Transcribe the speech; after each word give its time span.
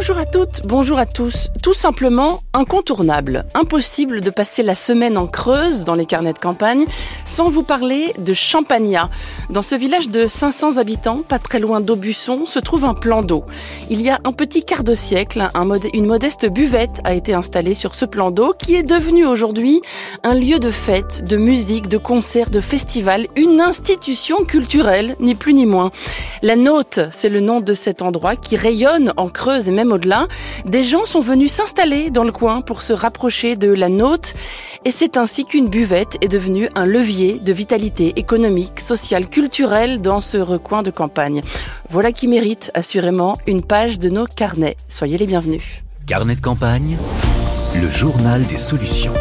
Bonjour 0.00 0.16
à 0.16 0.24
toutes, 0.24 0.62
bonjour 0.64 0.98
à 0.98 1.04
tous. 1.04 1.50
Tout 1.62 1.74
simplement 1.74 2.40
incontournable. 2.54 3.44
Impossible 3.52 4.22
de 4.22 4.30
passer 4.30 4.62
la 4.62 4.74
semaine 4.74 5.18
en 5.18 5.26
creuse 5.26 5.84
dans 5.84 5.94
les 5.94 6.06
carnets 6.06 6.32
de 6.32 6.38
campagne 6.38 6.86
sans 7.26 7.50
vous 7.50 7.64
parler 7.64 8.14
de 8.18 8.32
Champagnat. 8.32 9.10
Dans 9.50 9.60
ce 9.60 9.74
village 9.74 10.08
de 10.08 10.26
500 10.26 10.78
habitants, 10.78 11.18
pas 11.18 11.38
très 11.38 11.58
loin 11.58 11.80
d'Aubusson, 11.80 12.46
se 12.46 12.58
trouve 12.58 12.86
un 12.86 12.94
plan 12.94 13.20
d'eau. 13.20 13.44
Il 13.90 14.00
y 14.00 14.08
a 14.08 14.20
un 14.24 14.32
petit 14.32 14.64
quart 14.64 14.84
de 14.84 14.94
siècle, 14.94 15.46
une 15.92 16.06
modeste 16.06 16.50
buvette 16.50 17.02
a 17.04 17.12
été 17.12 17.34
installée 17.34 17.74
sur 17.74 17.94
ce 17.94 18.06
plan 18.06 18.30
d'eau 18.30 18.54
qui 18.58 18.76
est 18.76 18.82
devenu 18.82 19.26
aujourd'hui 19.26 19.82
un 20.22 20.34
lieu 20.34 20.58
de 20.58 20.70
fête, 20.70 21.24
de 21.28 21.36
musique, 21.36 21.88
de 21.88 21.98
concerts, 21.98 22.48
de 22.48 22.60
festivals, 22.60 23.26
une 23.36 23.60
institution 23.60 24.44
culturelle, 24.44 25.14
ni 25.20 25.34
plus 25.34 25.52
ni 25.52 25.66
moins. 25.66 25.90
La 26.40 26.56
Note, 26.56 27.00
c'est 27.10 27.28
le 27.28 27.40
nom 27.40 27.60
de 27.60 27.74
cet 27.74 28.00
endroit 28.00 28.34
qui 28.36 28.56
rayonne 28.56 29.12
en 29.18 29.28
Creuse 29.28 29.68
et 29.68 29.72
même 29.72 29.89
au-delà, 29.90 30.26
des 30.64 30.84
gens 30.84 31.04
sont 31.04 31.20
venus 31.20 31.52
s'installer 31.52 32.10
dans 32.10 32.24
le 32.24 32.32
coin 32.32 32.60
pour 32.60 32.82
se 32.82 32.92
rapprocher 32.92 33.56
de 33.56 33.68
la 33.72 33.88
note 33.88 34.34
et 34.84 34.90
c'est 34.90 35.16
ainsi 35.16 35.44
qu'une 35.44 35.68
buvette 35.68 36.16
est 36.20 36.28
devenue 36.28 36.68
un 36.74 36.86
levier 36.86 37.38
de 37.38 37.52
vitalité 37.52 38.14
économique, 38.16 38.80
sociale, 38.80 39.28
culturelle 39.28 40.00
dans 40.00 40.20
ce 40.20 40.38
recoin 40.38 40.82
de 40.82 40.90
campagne. 40.90 41.42
Voilà 41.90 42.12
qui 42.12 42.28
mérite 42.28 42.70
assurément 42.74 43.36
une 43.46 43.62
page 43.62 43.98
de 43.98 44.08
nos 44.08 44.26
carnets. 44.26 44.76
Soyez 44.88 45.18
les 45.18 45.26
bienvenus. 45.26 45.82
Carnet 46.06 46.36
de 46.36 46.40
campagne, 46.40 46.96
le 47.74 47.88
journal 47.88 48.44
des 48.46 48.58
solutions. 48.58 49.12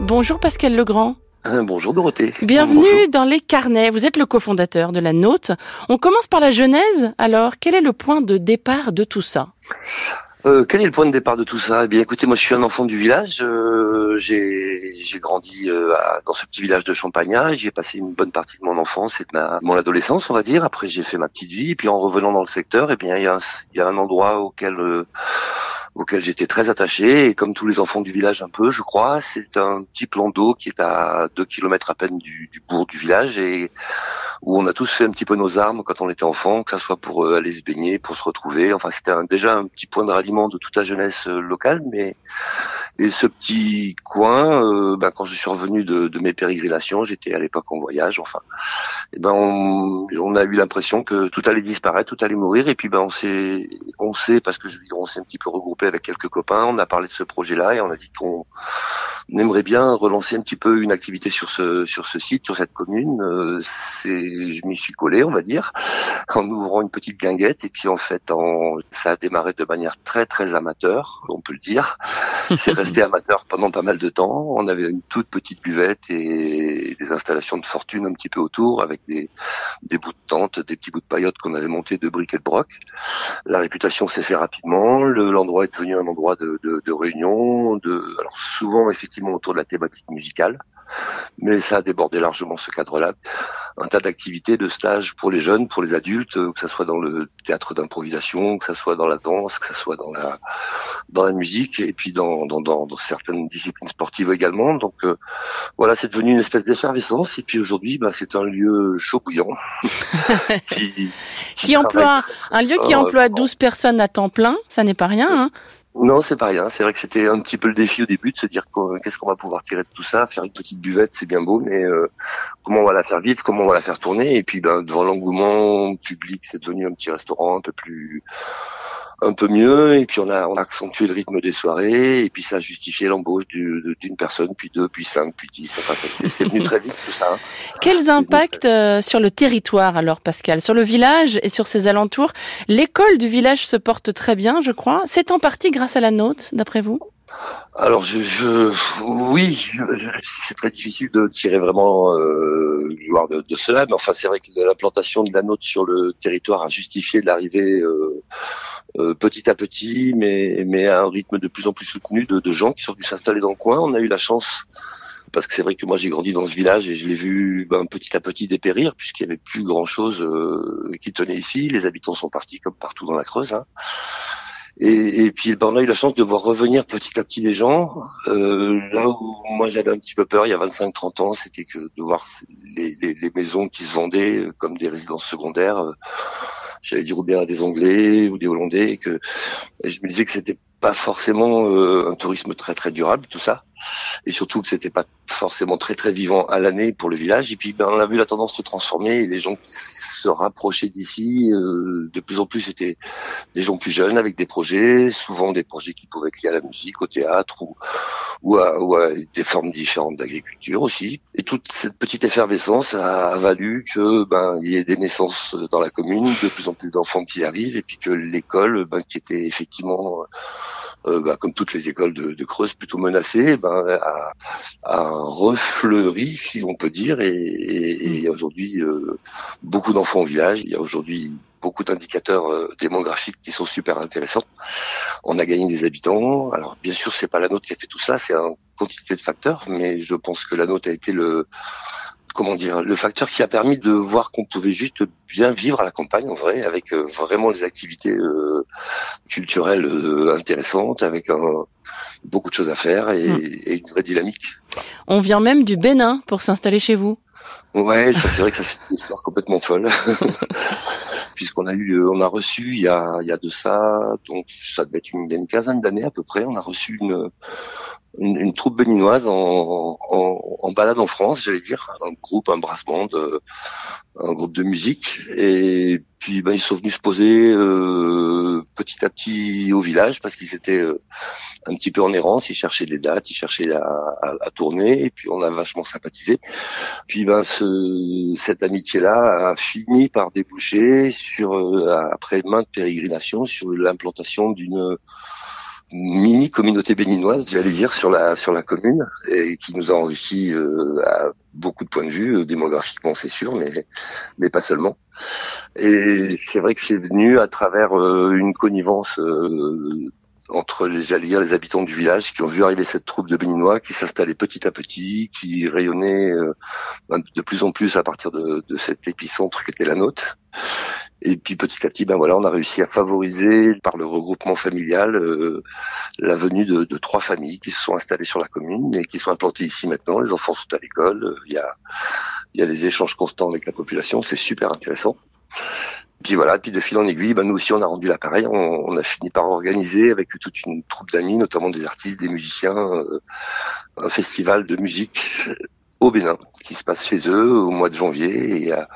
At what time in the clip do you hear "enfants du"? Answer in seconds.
27.78-28.10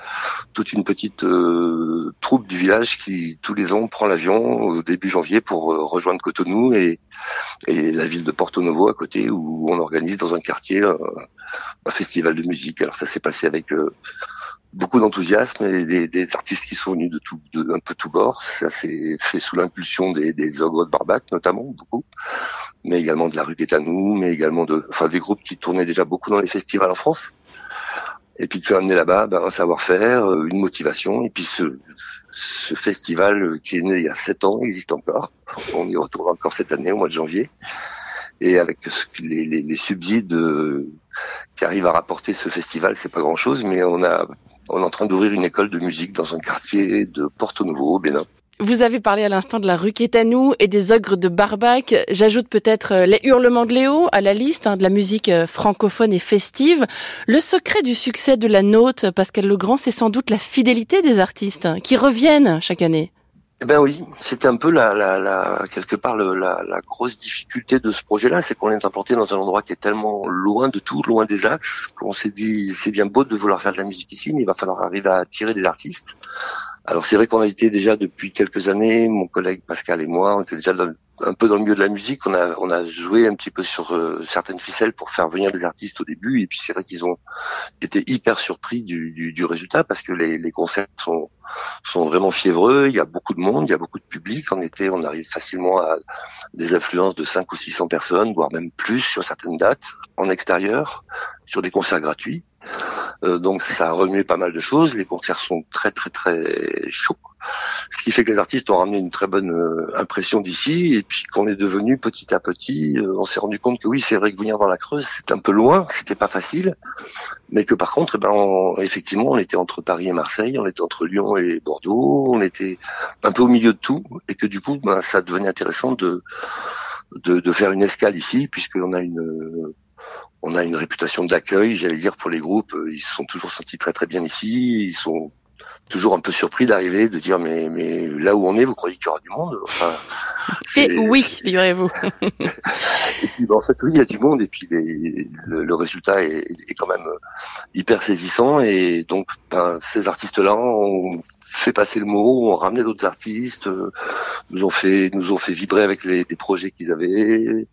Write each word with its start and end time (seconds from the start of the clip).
toute 0.55 0.73
une 0.73 0.85
petite 0.85 1.23
euh, 1.25 2.15
troupe 2.21 2.47
du 2.47 2.57
village 2.57 2.99
qui, 2.99 3.39
tous 3.43 3.55
les 3.55 3.73
ans, 3.73 3.87
prend 3.87 4.07
l'avion 4.07 4.63
au 4.63 4.83
début 4.83 5.11
janvier 5.11 5.41
pour 5.43 5.73
euh, 5.73 5.85
rejoindre 5.85 6.21
Cotonou 6.23 6.73
et, 6.73 6.99
et, 7.67 7.93
la 7.93 8.07
ville 8.07 8.25
de 8.25 8.33
Porto 8.33 8.63
Novo 8.63 8.89
à 8.89 8.95
côté, 8.95 9.31
où 9.31 9.71
on 9.71 9.79
organise 9.79 10.17
dans 10.17 10.35
un 10.35 10.41
quartier 10.41 10.81
euh, 10.81 10.97
un 11.85 11.91
festival 11.91 12.35
de 12.35 12.43
musique. 12.43 12.81
Alors 12.81 12.97
ça 12.97 13.07
s'est 13.07 13.21
passé 13.21 13.47
avec 13.47 13.67
beaucoup 14.75 14.99
d'enthousiasme 14.99 15.65
et 15.67 15.85
des, 15.85 16.09
des, 16.09 16.35
artistes 16.35 16.67
qui 16.67 16.75
sont 16.75 16.93
venus 16.93 17.11
de 17.11 17.19
tout, 17.19 17.41
de, 17.53 17.73
un 17.73 17.79
peu 17.79 17.95
tout 17.95 18.11
bord. 18.11 18.43
Ça 18.43 18.71
s'est 18.71 19.17
fait 19.21 19.39
sous 19.39 19.57
l'impulsion 19.57 20.13
des, 20.13 20.33
des 20.33 20.63
ogres 20.63 20.85
de 20.85 20.91
Barbac, 20.91 21.25
notamment, 21.31 21.63
beaucoup, 21.63 22.05
mais 22.83 23.01
également 23.01 23.29
de 23.29 23.37
la 23.37 23.45
rue 23.45 23.55
des 23.55 23.67
Tanous, 23.67 24.17
mais 24.17 24.33
également 24.33 24.65
de, 24.65 24.85
enfin, 24.91 25.09
des 25.09 25.21
groupes 25.21 25.43
qui 25.43 25.57
tournaient 25.57 25.87
déjà 25.87 26.05
beaucoup 26.05 26.31
dans 26.31 26.41
les 26.41 26.49
festivals 26.49 26.91
en 26.91 26.97
France. 26.97 27.33
Et 28.37 28.49
puis 28.49 28.61
tu 28.61 28.75
as 28.75 28.79
amené 28.79 28.97
là-bas 28.97 29.29
ben, 29.29 29.45
un 29.45 29.51
savoir-faire, 29.51 30.29
euh, 30.29 30.49
une 30.51 30.59
motivation, 30.59 31.25
et 31.25 31.31
puis 31.31 31.45
ce, 31.45 31.79
ce 32.33 32.75
festival 32.75 33.61
qui 33.61 33.79
est 33.79 33.83
né 33.83 33.99
il 33.99 34.05
y 34.05 34.09
a 34.09 34.15
sept 34.17 34.43
ans 34.43 34.61
existe 34.61 34.91
encore. 34.91 35.31
On 35.73 35.89
y 35.89 35.97
retourne 35.97 36.31
encore 36.31 36.53
cette 36.53 36.73
année 36.73 36.91
au 36.91 36.97
mois 36.97 37.09
de 37.09 37.13
janvier. 37.13 37.49
Et 38.41 38.59
avec 38.59 38.79
les, 39.21 39.47
les, 39.47 39.63
les 39.63 39.77
subsides 39.77 40.35
euh, 40.35 40.91
qui 41.55 41.65
arrivent 41.65 41.87
à 41.87 41.93
rapporter 41.93 42.33
ce 42.33 42.49
festival, 42.49 42.97
c'est 42.97 43.09
pas 43.09 43.21
grand-chose, 43.21 43.63
mais 43.63 43.85
on 43.85 44.03
a 44.03 44.27
on 44.69 44.81
est 44.81 44.85
en 44.85 44.91
train 44.91 45.07
d'ouvrir 45.07 45.33
une 45.33 45.45
école 45.45 45.71
de 45.71 45.79
musique 45.79 46.13
dans 46.13 46.35
un 46.35 46.39
quartier 46.39 47.07
de 47.07 47.27
Porto 47.27 47.65
Novo, 47.65 47.95
au 47.95 47.99
Bénin. 47.99 48.25
Vous 48.61 48.83
avez 48.83 49.01
parlé 49.01 49.25
à 49.25 49.29
l'instant 49.29 49.59
de 49.59 49.67
la 49.67 49.77
rue 49.77 49.93
Quétanou 49.93 50.55
et 50.61 50.69
des 50.69 50.93
ogres 50.93 51.17
de 51.17 51.29
Barbac. 51.29 51.97
J'ajoute 52.09 52.49
peut-être 52.49 52.93
euh, 52.93 53.07
les 53.07 53.19
hurlements 53.25 53.67
de 53.67 53.75
Léo 53.75 54.09
à 54.13 54.21
la 54.21 54.33
liste 54.33 54.69
hein, 54.69 54.77
de 54.77 54.85
la 54.85 54.91
musique 54.91 55.29
euh, 55.29 55.47
francophone 55.47 56.13
et 56.13 56.21
festive. 56.21 56.87
Le 57.27 57.41
secret 57.41 57.83
du 57.83 57.97
succès 57.97 58.37
de 58.37 58.47
la 58.47 58.63
note, 58.63 59.11
Pascal 59.11 59.47
Legrand, 59.49 59.77
c'est 59.77 59.91
sans 59.91 60.09
doute 60.09 60.31
la 60.31 60.39
fidélité 60.39 61.03
des 61.03 61.19
artistes 61.19 61.67
hein, 61.67 61.81
qui 61.81 61.97
reviennent 61.97 62.61
chaque 62.61 62.83
année. 62.83 63.11
Eh 63.61 63.67
ben 63.67 63.79
oui, 63.79 64.05
c'était 64.19 64.49
un 64.49 64.57
peu 64.57 64.71
la, 64.71 64.95
la, 64.95 65.19
la 65.19 65.65
quelque 65.73 65.95
part 65.97 66.17
la, 66.17 66.61
la, 66.67 66.81
grosse 66.81 67.17
difficulté 67.17 67.79
de 67.79 67.93
ce 67.93 68.03
projet-là, 68.05 68.43
c'est 68.43 68.57
qu'on 68.57 68.71
est 68.71 68.85
implanté 68.85 69.15
dans 69.15 69.33
un 69.33 69.39
endroit 69.39 69.63
qui 69.63 69.73
est 69.73 69.81
tellement 69.81 70.27
loin 70.27 70.69
de 70.69 70.81
tout, 70.81 71.03
loin 71.03 71.25
des 71.25 71.47
axes, 71.47 71.87
qu'on 71.97 72.13
s'est 72.13 72.31
dit 72.31 72.75
c'est 72.75 72.91
bien 72.91 73.07
beau 73.07 73.25
de 73.25 73.37
vouloir 73.37 73.63
faire 73.63 73.73
de 73.73 73.79
la 73.79 73.85
musique 73.85 74.13
ici, 74.13 74.35
mais 74.35 74.43
il 74.43 74.47
va 74.47 74.55
falloir 74.55 74.83
arriver 74.83 75.09
à 75.09 75.19
attirer 75.19 75.55
des 75.55 75.65
artistes. 75.65 76.17
Alors 76.85 77.07
c'est 77.07 77.17
vrai 77.17 77.29
qu'on 77.29 77.41
a 77.41 77.47
été 77.47 77.71
déjà 77.71 77.97
depuis 77.97 78.33
quelques 78.33 78.69
années, 78.69 79.09
mon 79.09 79.29
collègue 79.29 79.63
Pascal 79.63 80.03
et 80.03 80.07
moi, 80.07 80.37
on 80.37 80.43
était 80.43 80.57
déjà 80.57 80.73
dans, 80.75 80.93
un 81.21 81.35
peu 81.35 81.49
dans 81.49 81.57
le 81.57 81.63
milieu 81.63 81.75
de 81.75 81.81
la 81.81 81.89
musique. 81.89 82.27
On 82.27 82.35
a 82.35 82.55
on 82.59 82.71
a 82.71 82.85
joué 82.85 83.27
un 83.27 83.35
petit 83.35 83.51
peu 83.51 83.63
sur 83.63 83.95
euh, 83.95 84.25
certaines 84.29 84.61
ficelles 84.61 84.93
pour 84.93 85.11
faire 85.11 85.29
venir 85.29 85.53
des 85.53 85.65
artistes 85.65 86.01
au 86.01 86.05
début, 86.05 86.41
et 86.41 86.47
puis 86.47 86.59
c'est 86.63 86.73
vrai 86.73 86.85
qu'ils 86.85 87.05
ont 87.05 87.19
été 87.81 88.03
hyper 88.07 88.39
surpris 88.39 88.83
du, 88.83 89.13
du, 89.13 89.33
du 89.33 89.45
résultat 89.45 89.85
parce 89.85 90.03
que 90.03 90.13
les, 90.13 90.39
les, 90.39 90.53
concerts 90.53 90.87
sont 90.99 91.31
sont 91.85 92.07
vraiment 92.07 92.31
fiévreux. 92.31 92.87
Il 92.89 92.95
y 92.95 93.01
a 93.01 93.05
beaucoup 93.05 93.35
de 93.35 93.41
monde, 93.41 93.69
il 93.69 93.71
y 93.71 93.75
a 93.75 93.79
beaucoup 93.79 93.99
de 93.99 94.05
public. 94.05 94.51
En 94.53 94.61
été, 94.61 94.91
on 94.91 95.03
arrive 95.03 95.29
facilement 95.29 95.79
à 95.79 95.97
des 96.55 96.75
affluences 96.75 97.15
de 97.15 97.25
5 97.25 97.51
ou 97.53 97.57
600 97.57 97.89
personnes, 97.89 98.33
voire 98.33 98.53
même 98.53 98.71
plus 98.71 99.01
sur 99.01 99.23
certaines 99.23 99.57
dates 99.57 99.95
en 100.17 100.29
extérieur, 100.31 101.05
sur 101.47 101.63
des 101.63 101.71
concerts 101.71 102.01
gratuits. 102.01 102.45
Euh, 103.23 103.39
donc 103.39 103.63
ça 103.63 103.89
a 103.89 103.93
remué 103.93 104.25
pas 104.25 104.37
mal 104.37 104.53
de 104.53 104.61
choses. 104.61 104.95
Les 104.95 105.05
concerts 105.05 105.39
sont 105.39 105.65
très 105.71 105.91
très 105.91 106.11
très 106.11 106.91
chauds. 106.91 107.17
Ce 107.91 108.03
qui 108.03 108.11
fait 108.11 108.25
que 108.25 108.33
les 108.33 108.39
artistes 108.39 108.71
ont 108.71 108.79
ramené 108.79 108.99
une 108.99 109.11
très 109.11 109.27
bonne 109.27 109.51
euh, 109.51 109.91
impression 109.97 110.41
d'ici. 110.41 110.95
Et 110.95 111.03
puis 111.03 111.25
qu'on 111.25 111.47
est 111.47 111.57
devenu 111.57 111.99
petit 111.99 112.35
à 112.35 112.41
petit, 112.41 112.97
euh, 112.99 113.15
on 113.19 113.25
s'est 113.25 113.41
rendu 113.41 113.59
compte 113.59 113.81
que 113.81 113.89
oui, 113.89 114.01
c'est 114.01 114.17
vrai 114.17 114.33
que 114.33 114.39
venir 114.39 114.59
dans 114.59 114.67
la 114.67 114.77
Creuse, 114.77 115.07
c'est 115.07 115.33
un 115.33 115.39
peu 115.39 115.53
loin, 115.53 115.87
c'était 115.91 116.15
pas 116.15 116.29
facile. 116.29 116.77
Mais 117.51 117.65
que 117.65 117.75
par 117.75 117.93
contre, 117.93 118.17
eh 118.17 118.19
ben, 118.19 118.75
effectivement, 118.79 119.31
on 119.31 119.37
était 119.37 119.57
entre 119.57 119.81
Paris 119.81 120.09
et 120.09 120.13
Marseille, 120.13 120.59
on 120.59 120.67
était 120.67 120.83
entre 120.83 121.07
Lyon 121.07 121.37
et 121.37 121.61
Bordeaux, 121.61 122.27
on 122.29 122.41
était 122.41 122.79
un 123.23 123.33
peu 123.33 123.43
au 123.43 123.49
milieu 123.49 123.73
de 123.73 123.79
tout. 123.79 124.03
Et 124.29 124.35
que 124.35 124.47
du 124.47 124.61
coup, 124.61 124.79
ben, 124.83 125.01
ça 125.03 125.23
devenait 125.23 125.49
intéressant 125.49 125.93
de, 125.93 126.23
faire 127.53 127.73
une 127.73 127.83
escale 127.83 128.17
ici, 128.17 128.49
puisqu'on 128.49 128.93
a 128.93 129.01
une 129.01 129.75
on 130.47 130.55
a 130.55 130.63
une 130.63 130.77
réputation 130.77 131.25
d'accueil, 131.25 131.75
j'allais 131.75 131.97
dire, 131.97 132.19
pour 132.19 132.29
les 132.29 132.39
groupes. 132.39 132.77
Ils 132.91 133.01
se 133.01 133.15
sont 133.15 133.25
toujours 133.25 133.51
sentis 133.51 133.79
très 133.79 133.95
très 133.95 134.07
bien 134.07 134.23
ici. 134.23 134.89
Ils 134.89 134.93
sont 134.93 135.33
toujours 135.89 136.15
un 136.15 136.21
peu 136.21 136.33
surpris 136.33 136.67
d'arriver, 136.67 137.09
de 137.09 137.19
dire 137.19 137.39
mais 137.39 137.69
mais 137.69 138.07
là 138.09 138.35
où 138.35 138.47
on 138.47 138.57
est, 138.57 138.65
vous 138.65 138.75
croyez 138.75 138.97
qu'il 138.97 139.07
y 139.07 139.09
aura 139.09 139.21
du 139.21 139.31
monde? 139.31 139.59
Enfin, 139.65 139.93
Et 140.77 140.99
oui, 140.99 141.23
figurez-vous. 141.23 141.91
et 142.23 143.27
puis 143.27 143.47
ben, 143.47 143.57
en 143.57 143.61
fait 143.61 143.77
oui, 143.83 143.93
il 143.95 143.99
y 143.99 144.01
a 144.01 144.05
du 144.05 144.19
monde 144.19 144.43
et 144.43 144.47
puis 144.47 144.67
les, 144.71 145.29
le, 145.47 145.65
le, 145.65 145.75
résultat 145.75 146.23
est, 146.23 146.45
est, 146.69 146.75
quand 146.75 146.87
même 146.87 147.07
hyper 147.75 148.03
saisissant 148.03 148.61
et 148.61 149.05
donc 149.05 149.29
ben, 149.51 149.79
ces 149.81 150.09
artistes-là 150.09 150.55
ont 150.55 151.23
fait 151.43 151.73
passer 151.73 152.01
le 152.01 152.07
mot, 152.07 152.51
ont 152.51 152.57
ramené 152.57 152.83
d'autres 152.83 153.05
artistes, 153.05 153.69
euh, 153.69 153.93
nous 154.51 154.65
ont 154.65 154.71
fait 154.71 155.11
nous 155.13 155.33
ont 155.33 155.39
fait 155.39 155.53
vibrer 155.53 155.83
avec 155.83 156.05
les, 156.05 156.27
les 156.29 156.37
projets 156.37 156.71
qu'ils 156.71 156.93
avaient 156.93 157.67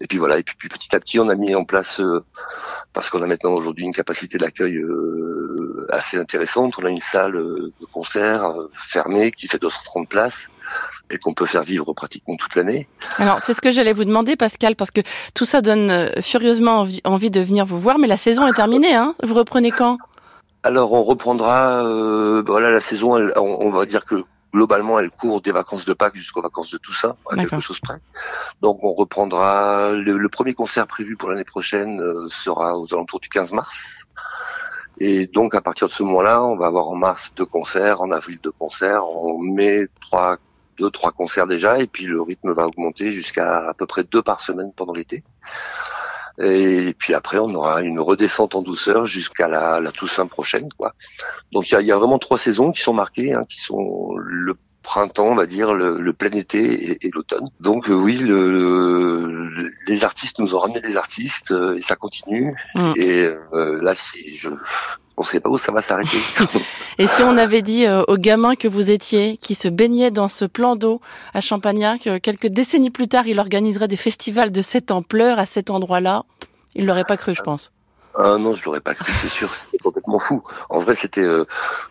et 0.00 0.06
puis 0.08 0.18
voilà 0.18 0.38
et 0.38 0.42
puis, 0.42 0.54
puis, 0.58 0.68
petit 0.68 0.94
à 0.94 1.00
petit 1.00 1.18
on 1.18 1.28
a 1.28 1.34
mis 1.34 1.54
en 1.54 1.64
place 1.64 2.00
euh, 2.00 2.24
parce 2.92 3.10
qu'on 3.10 3.22
a 3.22 3.26
maintenant 3.26 3.52
aujourd'hui 3.52 3.84
une 3.84 3.94
capacité 3.94 4.38
d'accueil 4.38 4.76
euh, 4.76 5.51
assez 5.90 6.18
intéressante. 6.18 6.74
On 6.78 6.84
a 6.84 6.90
une 6.90 7.00
salle 7.00 7.36
euh, 7.36 7.72
de 7.80 7.86
concert 7.86 8.44
euh, 8.44 8.70
fermée 8.74 9.30
qui 9.32 9.48
fait 9.48 9.58
230 9.58 10.08
places 10.08 10.48
et 11.10 11.18
qu'on 11.18 11.34
peut 11.34 11.46
faire 11.46 11.62
vivre 11.62 11.92
pratiquement 11.92 12.36
toute 12.36 12.54
l'année. 12.54 12.88
Alors 13.18 13.40
c'est 13.40 13.52
ce 13.52 13.60
que 13.60 13.70
j'allais 13.70 13.92
vous 13.92 14.04
demander 14.04 14.36
Pascal 14.36 14.76
parce 14.76 14.90
que 14.90 15.00
tout 15.34 15.44
ça 15.44 15.60
donne 15.60 16.10
furieusement 16.20 16.86
envie, 17.04 17.30
de 17.30 17.40
venir 17.40 17.66
vous 17.66 17.78
voir 17.78 17.98
mais 17.98 18.06
la 18.06 18.16
saison 18.16 18.46
est 18.46 18.52
terminée 18.52 18.94
hein 18.94 19.14
Vous 19.22 19.34
reprenez 19.34 19.70
quand? 19.70 19.98
Alors 20.62 20.92
on 20.92 21.02
reprendra 21.02 21.84
euh, 21.84 22.42
voilà 22.46 22.70
la 22.70 22.80
saison 22.80 23.16
on, 23.36 23.66
on 23.66 23.70
va 23.70 23.84
dire 23.84 24.04
que 24.04 24.24
globalement, 24.52 25.00
elle 25.00 25.10
court 25.10 25.40
des 25.40 25.52
vacances 25.52 25.84
de 25.84 25.94
Pâques 25.94 26.16
jusqu'aux 26.16 26.42
vacances 26.42 26.70
de 26.70 26.78
Toussaint, 26.78 27.16
à 27.30 27.36
quelque 27.36 27.60
chose 27.60 27.80
près. 27.80 27.98
Donc 28.60 28.84
on 28.84 28.92
reprendra 28.92 29.92
le, 29.92 30.28
premier 30.28 30.54
concert 30.54 30.86
prévu 30.86 31.16
pour 31.16 31.30
l'année 31.30 31.44
prochaine 31.44 32.00
euh, 32.00 32.28
sera 32.28 32.78
aux 32.78 32.92
alentours 32.94 33.20
du 33.20 33.28
15 33.28 33.52
mars. 33.52 34.04
Et 34.98 35.26
donc 35.26 35.54
à 35.54 35.60
partir 35.60 35.88
de 35.88 35.92
ce 35.92 36.02
moment-là, 36.02 36.42
on 36.44 36.56
va 36.56 36.66
avoir 36.66 36.88
en 36.88 36.94
mars 36.94 37.32
deux 37.36 37.46
concerts, 37.46 38.02
en 38.02 38.10
avril 38.10 38.38
deux 38.42 38.52
concerts, 38.52 39.04
en 39.04 39.38
mai 39.38 39.86
trois 40.00 40.38
deux 40.78 40.90
trois 40.90 41.12
concerts 41.12 41.46
déjà, 41.46 41.78
et 41.78 41.86
puis 41.86 42.06
le 42.06 42.20
rythme 42.22 42.52
va 42.52 42.66
augmenter 42.66 43.12
jusqu'à 43.12 43.68
à 43.68 43.74
peu 43.74 43.86
près 43.86 44.04
deux 44.04 44.22
par 44.22 44.40
semaine 44.40 44.72
pendant 44.74 44.94
l'été. 44.94 45.22
Et 46.38 46.94
puis 46.98 47.12
après, 47.12 47.38
on 47.38 47.52
aura 47.54 47.82
une 47.82 48.00
redescente 48.00 48.54
en 48.54 48.62
douceur 48.62 49.04
jusqu'à 49.04 49.48
la, 49.48 49.80
la 49.80 49.92
Toussaint 49.92 50.26
prochaine, 50.26 50.68
quoi. 50.78 50.94
Donc 51.52 51.70
il 51.70 51.74
y 51.74 51.76
a, 51.76 51.82
y 51.82 51.92
a, 51.92 51.96
vraiment 51.96 52.18
trois 52.18 52.38
saisons 52.38 52.72
qui 52.72 52.80
sont 52.80 52.94
marquées, 52.94 53.34
hein, 53.34 53.44
qui 53.46 53.58
sont 53.58 54.14
le 54.16 54.56
printemps, 54.82 55.28
on 55.28 55.34
va 55.34 55.46
dire, 55.46 55.72
le, 55.72 56.12
plein 56.12 56.30
été 56.30 56.98
et, 57.04 57.10
l'automne. 57.14 57.46
Donc 57.60 57.88
euh, 57.88 57.94
oui, 57.94 58.16
le, 58.16 59.48
les 59.86 60.04
artistes 60.04 60.38
nous 60.38 60.54
ont 60.54 60.58
ramené 60.58 60.80
des 60.80 60.96
artistes 60.96 61.52
euh, 61.52 61.76
et 61.76 61.80
ça 61.80 61.96
continue. 61.96 62.54
Mm. 62.74 62.92
Et 62.96 63.22
euh, 63.22 63.82
là, 63.82 63.94
si 63.94 64.36
je 64.36 64.48
on 65.18 65.24
sait 65.24 65.40
pas 65.40 65.50
où 65.50 65.58
ça 65.58 65.70
va 65.72 65.82
s'arrêter. 65.82 66.16
et 66.98 67.06
si 67.06 67.22
on 67.22 67.36
avait 67.36 67.60
dit 67.60 67.84
aux 68.08 68.16
gamins 68.16 68.56
que 68.56 68.66
vous 68.66 68.90
étiez, 68.90 69.36
qui 69.36 69.54
se 69.54 69.68
baignaient 69.68 70.10
dans 70.10 70.28
ce 70.28 70.46
plan 70.46 70.74
d'eau 70.74 71.02
à 71.34 71.42
Champagnac, 71.42 72.08
quelques 72.22 72.46
décennies 72.46 72.90
plus 72.90 73.08
tard, 73.08 73.26
il 73.26 73.38
organiserait 73.38 73.88
des 73.88 73.96
festivals 73.96 74.50
de 74.50 74.62
cette 74.62 74.90
ampleur 74.90 75.38
à 75.38 75.44
cet 75.44 75.68
endroit-là, 75.68 76.24
ils 76.74 76.86
l'auraient 76.86 77.04
pas 77.04 77.18
cru, 77.18 77.34
je 77.34 77.42
pense. 77.42 77.70
Ah 78.14 78.36
non, 78.38 78.54
je 78.54 78.62
l'aurais 78.64 78.82
pas 78.82 78.94
cru, 78.94 79.10
c'est 79.20 79.28
sûr, 79.28 79.54
c'était 79.54 79.78
complètement 79.78 80.18
fou. 80.18 80.42
En 80.68 80.80
vrai, 80.80 80.94
c'était 80.94 81.22
euh, 81.22 81.46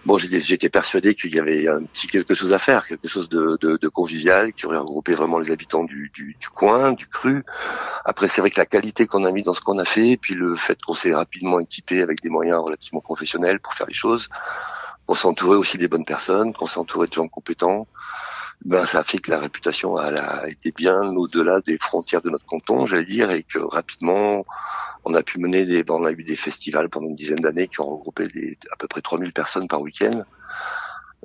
bon, 0.06 0.20
j'étais 0.20 0.70
persuadé 0.70 1.16
qu'il 1.16 1.34
y 1.34 1.40
avait 1.40 1.68
un 1.68 1.82
petit 1.82 2.06
quelque 2.06 2.36
chose 2.36 2.54
à 2.54 2.60
faire, 2.60 2.86
quelque 2.86 3.08
chose 3.08 3.28
de, 3.28 3.58
de, 3.60 3.78
de 3.78 3.88
convivial 3.88 4.54
qui 4.54 4.68
aurait 4.68 4.78
regroupé 4.78 5.16
vraiment 5.16 5.40
les 5.40 5.50
habitants 5.50 5.84
du, 5.84 6.12
du, 6.14 6.38
du 6.40 6.50
coin, 6.50 6.92
du 6.92 7.08
cru. 7.08 7.44
Après, 8.06 8.28
c'est 8.28 8.42
vrai 8.42 8.52
que 8.52 8.60
la 8.60 8.68
qualité 8.68 9.08
qu'on 9.08 9.26
a 9.26 9.32
mis 9.32 9.42
dans 9.42 9.54
ce 9.54 9.62
qu'on 9.62 9.80
a 9.80 9.86
fait, 9.86 10.16
puis 10.16 10.36
le 10.36 10.56
fait 10.56 10.80
qu'on 10.82 10.94
s'est 10.94 11.16
rapidement 11.16 11.60
équipé 11.60 12.04
avec 12.04 12.22
des 12.22 12.30
moyens 12.30 12.60
relativement 12.64 13.02
professionnels 13.02 13.60
pour 13.60 13.74
faire 13.74 13.88
les 13.88 13.94
choses, 13.94 14.30
qu'on 15.08 15.16
s'est 15.16 15.28
entouré 15.28 15.58
aussi 15.58 15.80
des 15.80 15.88
bonnes 15.88 16.06
personnes, 16.06 16.54
qu'on 16.54 16.68
s'est 16.68 16.80
entouré 16.80 17.08
de 17.08 17.14
gens 17.14 17.28
compétents. 17.28 17.88
Ben, 18.64 18.86
ça 18.86 19.00
a 19.00 19.04
fait 19.04 19.18
que 19.18 19.32
la 19.32 19.40
réputation 19.40 19.98
a, 19.98 20.14
a 20.14 20.48
été 20.48 20.72
bien 20.72 21.02
au-delà 21.16 21.62
des 21.62 21.80
frontières 21.80 22.22
de 22.22 22.30
notre 22.30 22.46
canton, 22.46 22.86
j'allais 22.86 23.06
dire, 23.06 23.32
et 23.32 23.42
que 23.42 23.58
rapidement, 23.58 24.46
on 25.04 25.14
a 25.14 25.24
pu 25.24 25.40
mener 25.40 25.66
des, 25.66 25.84
on 25.90 26.06
a 26.06 26.12
eu 26.12 26.24
des 26.24 26.36
festivals 26.36 26.90
pendant 26.90 27.08
une 27.08 27.16
dizaine 27.16 27.40
d'années 27.40 27.68
qui 27.68 27.82
ont 27.82 27.90
regroupé 27.90 28.28
des, 28.28 28.58
à 28.72 28.78
peu 28.78 28.88
près 28.88 29.02
3000 29.02 29.34
personnes 29.34 29.68
par 29.68 29.82
week-end, 29.82 30.24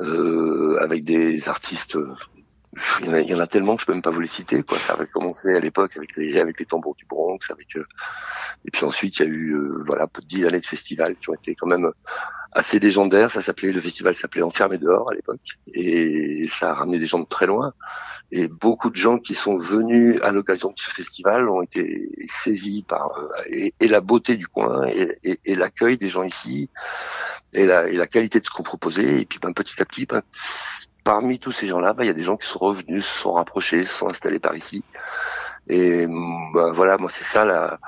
euh, 0.00 0.78
avec 0.80 1.04
des 1.04 1.48
artistes. 1.48 1.98
Il 3.00 3.06
y, 3.06 3.08
en 3.08 3.12
a, 3.14 3.20
il 3.20 3.30
y, 3.30 3.34
en 3.34 3.40
a, 3.40 3.46
tellement 3.46 3.76
que 3.76 3.82
je 3.82 3.86
peux 3.86 3.92
même 3.92 4.02
pas 4.02 4.10
vous 4.10 4.20
les 4.20 4.26
citer. 4.26 4.62
Quoi. 4.62 4.78
Ça 4.78 4.94
avait 4.94 5.06
commencé 5.06 5.54
à 5.54 5.60
l'époque 5.60 5.96
avec 5.96 6.16
les, 6.16 6.38
avec 6.38 6.58
les 6.58 6.66
tambours 6.66 6.94
du 6.94 7.06
Bronx, 7.06 7.38
avec 7.50 7.76
euh, 7.76 7.84
et 8.66 8.70
puis 8.70 8.84
ensuite 8.84 9.18
il 9.18 9.22
y 9.22 9.26
a 9.26 9.28
eu 9.28 9.54
euh, 9.54 9.82
voilà 9.86 10.06
dix 10.26 10.44
années 10.44 10.60
de 10.60 10.66
festivals 10.66 11.14
qui 11.14 11.30
ont 11.30 11.34
été 11.34 11.54
quand 11.54 11.66
même 11.66 11.90
assez 12.52 12.78
légendaires. 12.78 13.30
Ça 13.30 13.40
s'appelait 13.40 13.72
le 13.72 13.80
festival 13.80 14.14
s'appelait 14.14 14.42
Enfermé 14.42 14.78
dehors 14.78 15.10
à 15.10 15.14
l'époque 15.14 15.40
et 15.72 16.46
ça 16.48 16.70
a 16.70 16.74
ramené 16.74 16.98
des 16.98 17.06
gens 17.06 17.20
de 17.20 17.26
très 17.26 17.46
loin. 17.46 17.72
Et 18.32 18.48
beaucoup 18.48 18.90
de 18.90 18.96
gens 18.96 19.18
qui 19.18 19.34
sont 19.34 19.56
venus 19.56 20.20
à 20.22 20.32
l'occasion 20.32 20.70
de 20.70 20.78
ce 20.78 20.90
festival 20.90 21.48
ont 21.48 21.62
été 21.62 22.10
saisis 22.26 22.82
par 22.82 23.16
euh, 23.18 23.28
et, 23.48 23.88
la 23.88 24.00
beauté 24.00 24.36
du 24.36 24.48
coin 24.48 24.86
et, 24.88 25.38
et, 25.44 25.54
l'accueil 25.54 25.96
des 25.96 26.08
gens 26.08 26.24
ici 26.24 26.68
et 27.52 27.66
la, 27.66 27.88
et 27.88 27.94
la 27.94 28.06
qualité 28.08 28.40
de 28.40 28.44
ce 28.44 28.50
qu'on 28.50 28.64
proposait. 28.64 29.20
Et 29.20 29.26
puis 29.26 29.38
ben, 29.40 29.52
petit 29.52 29.80
à 29.80 29.84
petit, 29.84 30.06
ben, 30.06 30.22
parmi 31.06 31.38
tous 31.38 31.52
ces 31.52 31.68
gens-là, 31.68 31.92
ben, 31.92 32.02
il 32.02 32.08
y 32.08 32.10
a 32.10 32.14
des 32.14 32.24
gens 32.24 32.36
qui 32.36 32.48
sont 32.48 32.58
revenus, 32.58 33.06
se 33.06 33.20
sont 33.20 33.30
rapprochés, 33.30 33.84
se 33.84 33.92
sont 33.92 34.08
installés 34.08 34.40
par 34.40 34.56
ici. 34.56 34.82
Et 35.68 36.04
ben, 36.08 36.72
voilà, 36.72 36.98
moi 36.98 37.08
c'est 37.08 37.24
ça 37.24 37.44
la 37.44 37.78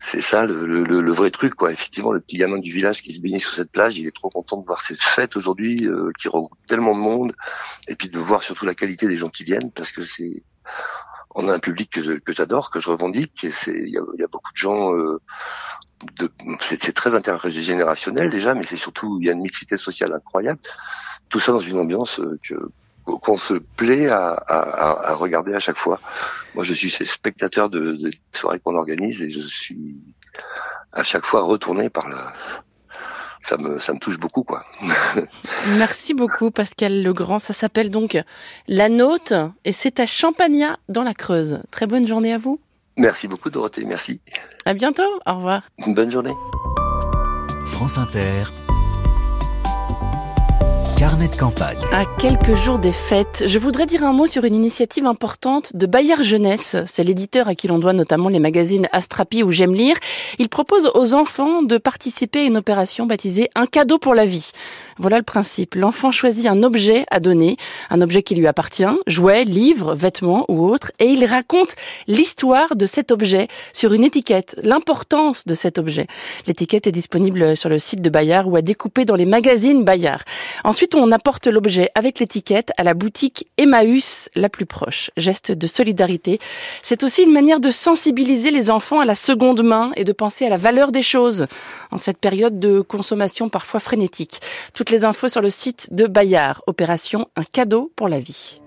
c'est 0.00 0.20
ça 0.20 0.44
le, 0.44 1.12
vrai 1.12 1.30
truc 1.30 1.54
quoi. 1.54 1.70
Effectivement, 1.70 2.10
le 2.10 2.18
petit 2.18 2.38
gamin 2.38 2.58
du 2.58 2.72
village 2.72 3.00
qui 3.00 3.12
se 3.12 3.20
baignait 3.20 3.38
sur 3.38 3.52
cette 3.52 3.70
plage, 3.70 3.96
il 3.96 4.08
est 4.08 4.16
trop 4.16 4.28
content 4.28 4.56
de 4.56 4.66
voir 4.66 4.80
cette 4.80 5.00
fête 5.00 5.36
aujourd'hui 5.36 5.86
euh, 5.86 6.10
qui 6.18 6.26
regroupe 6.26 6.58
tellement 6.66 6.96
de 6.96 7.00
monde 7.00 7.32
et 7.86 7.94
puis 7.94 8.08
de 8.08 8.18
voir 8.18 8.42
surtout 8.42 8.66
la 8.66 8.74
qualité 8.74 9.06
des 9.06 9.16
gens 9.16 9.28
qui 9.28 9.44
viennent 9.44 9.70
parce 9.70 9.92
que 9.92 10.02
c'est 10.02 10.42
on 11.36 11.48
a 11.48 11.54
un 11.54 11.60
public 11.60 11.90
que, 11.90 12.18
que 12.18 12.32
j'adore, 12.32 12.70
que 12.70 12.80
je 12.80 12.90
revendique 12.90 13.44
et 13.44 13.52
c'est 13.52 13.70
il 13.70 13.90
y 13.90 13.98
a, 13.98 14.26
beaucoup 14.26 14.52
de 14.52 14.58
gens 14.58 14.92
euh, 14.96 15.20
de, 16.16 16.28
c'est 16.58 16.92
très 16.92 17.14
intergénérationnel 17.14 18.30
déjà, 18.30 18.54
mais 18.54 18.64
c'est 18.64 18.76
surtout 18.76 19.18
il 19.20 19.28
y 19.28 19.30
a 19.30 19.32
une 19.32 19.42
mixité 19.42 19.76
sociale 19.76 20.12
incroyable. 20.12 20.58
Tout 21.32 21.40
ça 21.40 21.50
dans 21.50 21.60
une 21.60 21.78
ambiance 21.78 22.20
euh, 22.20 22.38
que 22.42 22.54
qu'on 23.04 23.36
se 23.36 23.54
plaît 23.54 24.08
à, 24.08 24.32
à, 24.32 25.10
à, 25.10 25.14
regarder 25.14 25.54
à 25.54 25.58
chaque 25.58 25.76
fois. 25.76 26.00
Moi, 26.54 26.62
je 26.62 26.72
suis 26.72 26.90
ces 26.90 27.04
spectateurs 27.04 27.68
de, 27.68 27.96
de 27.96 28.10
soirées 28.32 28.60
qu'on 28.60 28.76
organise 28.76 29.22
et 29.22 29.30
je 29.30 29.40
suis 29.40 30.00
à 30.92 31.02
chaque 31.02 31.24
fois 31.24 31.42
retourné 31.42 31.90
par 31.90 32.08
la. 32.08 32.32
Ça 33.42 33.56
me, 33.56 33.80
ça 33.80 33.92
me 33.92 33.98
touche 33.98 34.20
beaucoup, 34.20 34.44
quoi. 34.44 34.64
Merci 35.76 36.14
beaucoup, 36.14 36.52
Pascal 36.52 37.02
Legrand. 37.02 37.40
Ça 37.40 37.52
s'appelle 37.52 37.90
donc 37.90 38.16
La 38.68 38.88
Note 38.88 39.32
et 39.64 39.72
c'est 39.72 39.98
à 39.98 40.06
Champagnat 40.06 40.78
dans 40.88 41.02
la 41.02 41.12
Creuse. 41.12 41.58
Très 41.72 41.88
bonne 41.88 42.06
journée 42.06 42.32
à 42.32 42.38
vous. 42.38 42.60
Merci 42.96 43.26
beaucoup, 43.26 43.50
Dorothée. 43.50 43.84
Merci. 43.84 44.20
À 44.64 44.74
bientôt. 44.74 45.02
Au 45.26 45.34
revoir. 45.34 45.62
Bonne 45.88 46.10
journée. 46.10 46.34
France 47.66 47.98
Inter. 47.98 48.44
À 51.90 52.04
quelques 52.20 52.54
jours 52.54 52.78
des 52.78 52.92
fêtes, 52.92 53.42
je 53.48 53.58
voudrais 53.58 53.86
dire 53.86 54.04
un 54.04 54.12
mot 54.12 54.28
sur 54.28 54.44
une 54.44 54.54
initiative 54.54 55.04
importante 55.04 55.74
de 55.74 55.86
Bayard 55.86 56.22
Jeunesse. 56.22 56.76
C'est 56.86 57.02
l'éditeur 57.02 57.48
à 57.48 57.56
qui 57.56 57.66
l'on 57.66 57.80
doit 57.80 57.92
notamment 57.92 58.28
les 58.28 58.38
magazines 58.38 58.86
Astrapi 58.92 59.42
ou 59.42 59.50
J'aime 59.50 59.74
lire. 59.74 59.96
Il 60.38 60.48
propose 60.48 60.92
aux 60.94 61.14
enfants 61.14 61.62
de 61.62 61.76
participer 61.76 62.42
à 62.42 62.44
une 62.44 62.56
opération 62.56 63.06
baptisée 63.06 63.50
Un 63.56 63.66
cadeau 63.66 63.98
pour 63.98 64.14
la 64.14 64.26
vie. 64.26 64.52
Voilà 64.98 65.16
le 65.16 65.24
principe. 65.24 65.74
L'enfant 65.74 66.12
choisit 66.12 66.46
un 66.46 66.62
objet 66.62 67.04
à 67.10 67.18
donner, 67.18 67.56
un 67.90 68.00
objet 68.00 68.22
qui 68.22 68.36
lui 68.36 68.46
appartient, 68.46 68.84
jouet, 69.08 69.44
livre, 69.44 69.96
vêtements 69.96 70.44
ou 70.48 70.68
autre, 70.68 70.92
et 71.00 71.06
il 71.06 71.24
raconte 71.24 71.74
l'histoire 72.06 72.76
de 72.76 72.86
cet 72.86 73.10
objet 73.10 73.48
sur 73.72 73.92
une 73.92 74.04
étiquette, 74.04 74.54
l'importance 74.62 75.46
de 75.46 75.54
cet 75.54 75.80
objet. 75.80 76.06
L'étiquette 76.46 76.86
est 76.86 76.92
disponible 76.92 77.56
sur 77.56 77.68
le 77.68 77.80
site 77.80 78.02
de 78.02 78.10
Bayard 78.10 78.46
ou 78.46 78.54
à 78.54 78.62
découper 78.62 79.04
dans 79.04 79.16
les 79.16 79.26
magazines 79.26 79.82
Bayard. 79.82 80.22
On 80.94 81.10
apporte 81.10 81.46
l'objet 81.46 81.90
avec 81.94 82.18
l'étiquette 82.18 82.70
à 82.76 82.82
la 82.82 82.94
boutique 82.94 83.48
Emmaüs 83.56 84.28
la 84.34 84.48
plus 84.48 84.66
proche. 84.66 85.10
Geste 85.16 85.52
de 85.52 85.66
solidarité. 85.66 86.38
C'est 86.82 87.02
aussi 87.02 87.22
une 87.22 87.32
manière 87.32 87.60
de 87.60 87.70
sensibiliser 87.70 88.50
les 88.50 88.70
enfants 88.70 89.00
à 89.00 89.04
la 89.04 89.14
seconde 89.14 89.62
main 89.62 89.92
et 89.96 90.04
de 90.04 90.12
penser 90.12 90.44
à 90.44 90.50
la 90.50 90.58
valeur 90.58 90.92
des 90.92 91.02
choses 91.02 91.46
en 91.90 91.96
cette 91.96 92.18
période 92.18 92.58
de 92.58 92.80
consommation 92.80 93.48
parfois 93.48 93.80
frénétique. 93.80 94.40
Toutes 94.74 94.90
les 94.90 95.04
infos 95.04 95.28
sur 95.28 95.40
le 95.40 95.50
site 95.50 95.88
de 95.92 96.06
Bayard. 96.06 96.62
Opération 96.66 97.28
Un 97.36 97.44
cadeau 97.44 97.92
pour 97.96 98.08
la 98.08 98.20
vie. 98.20 98.60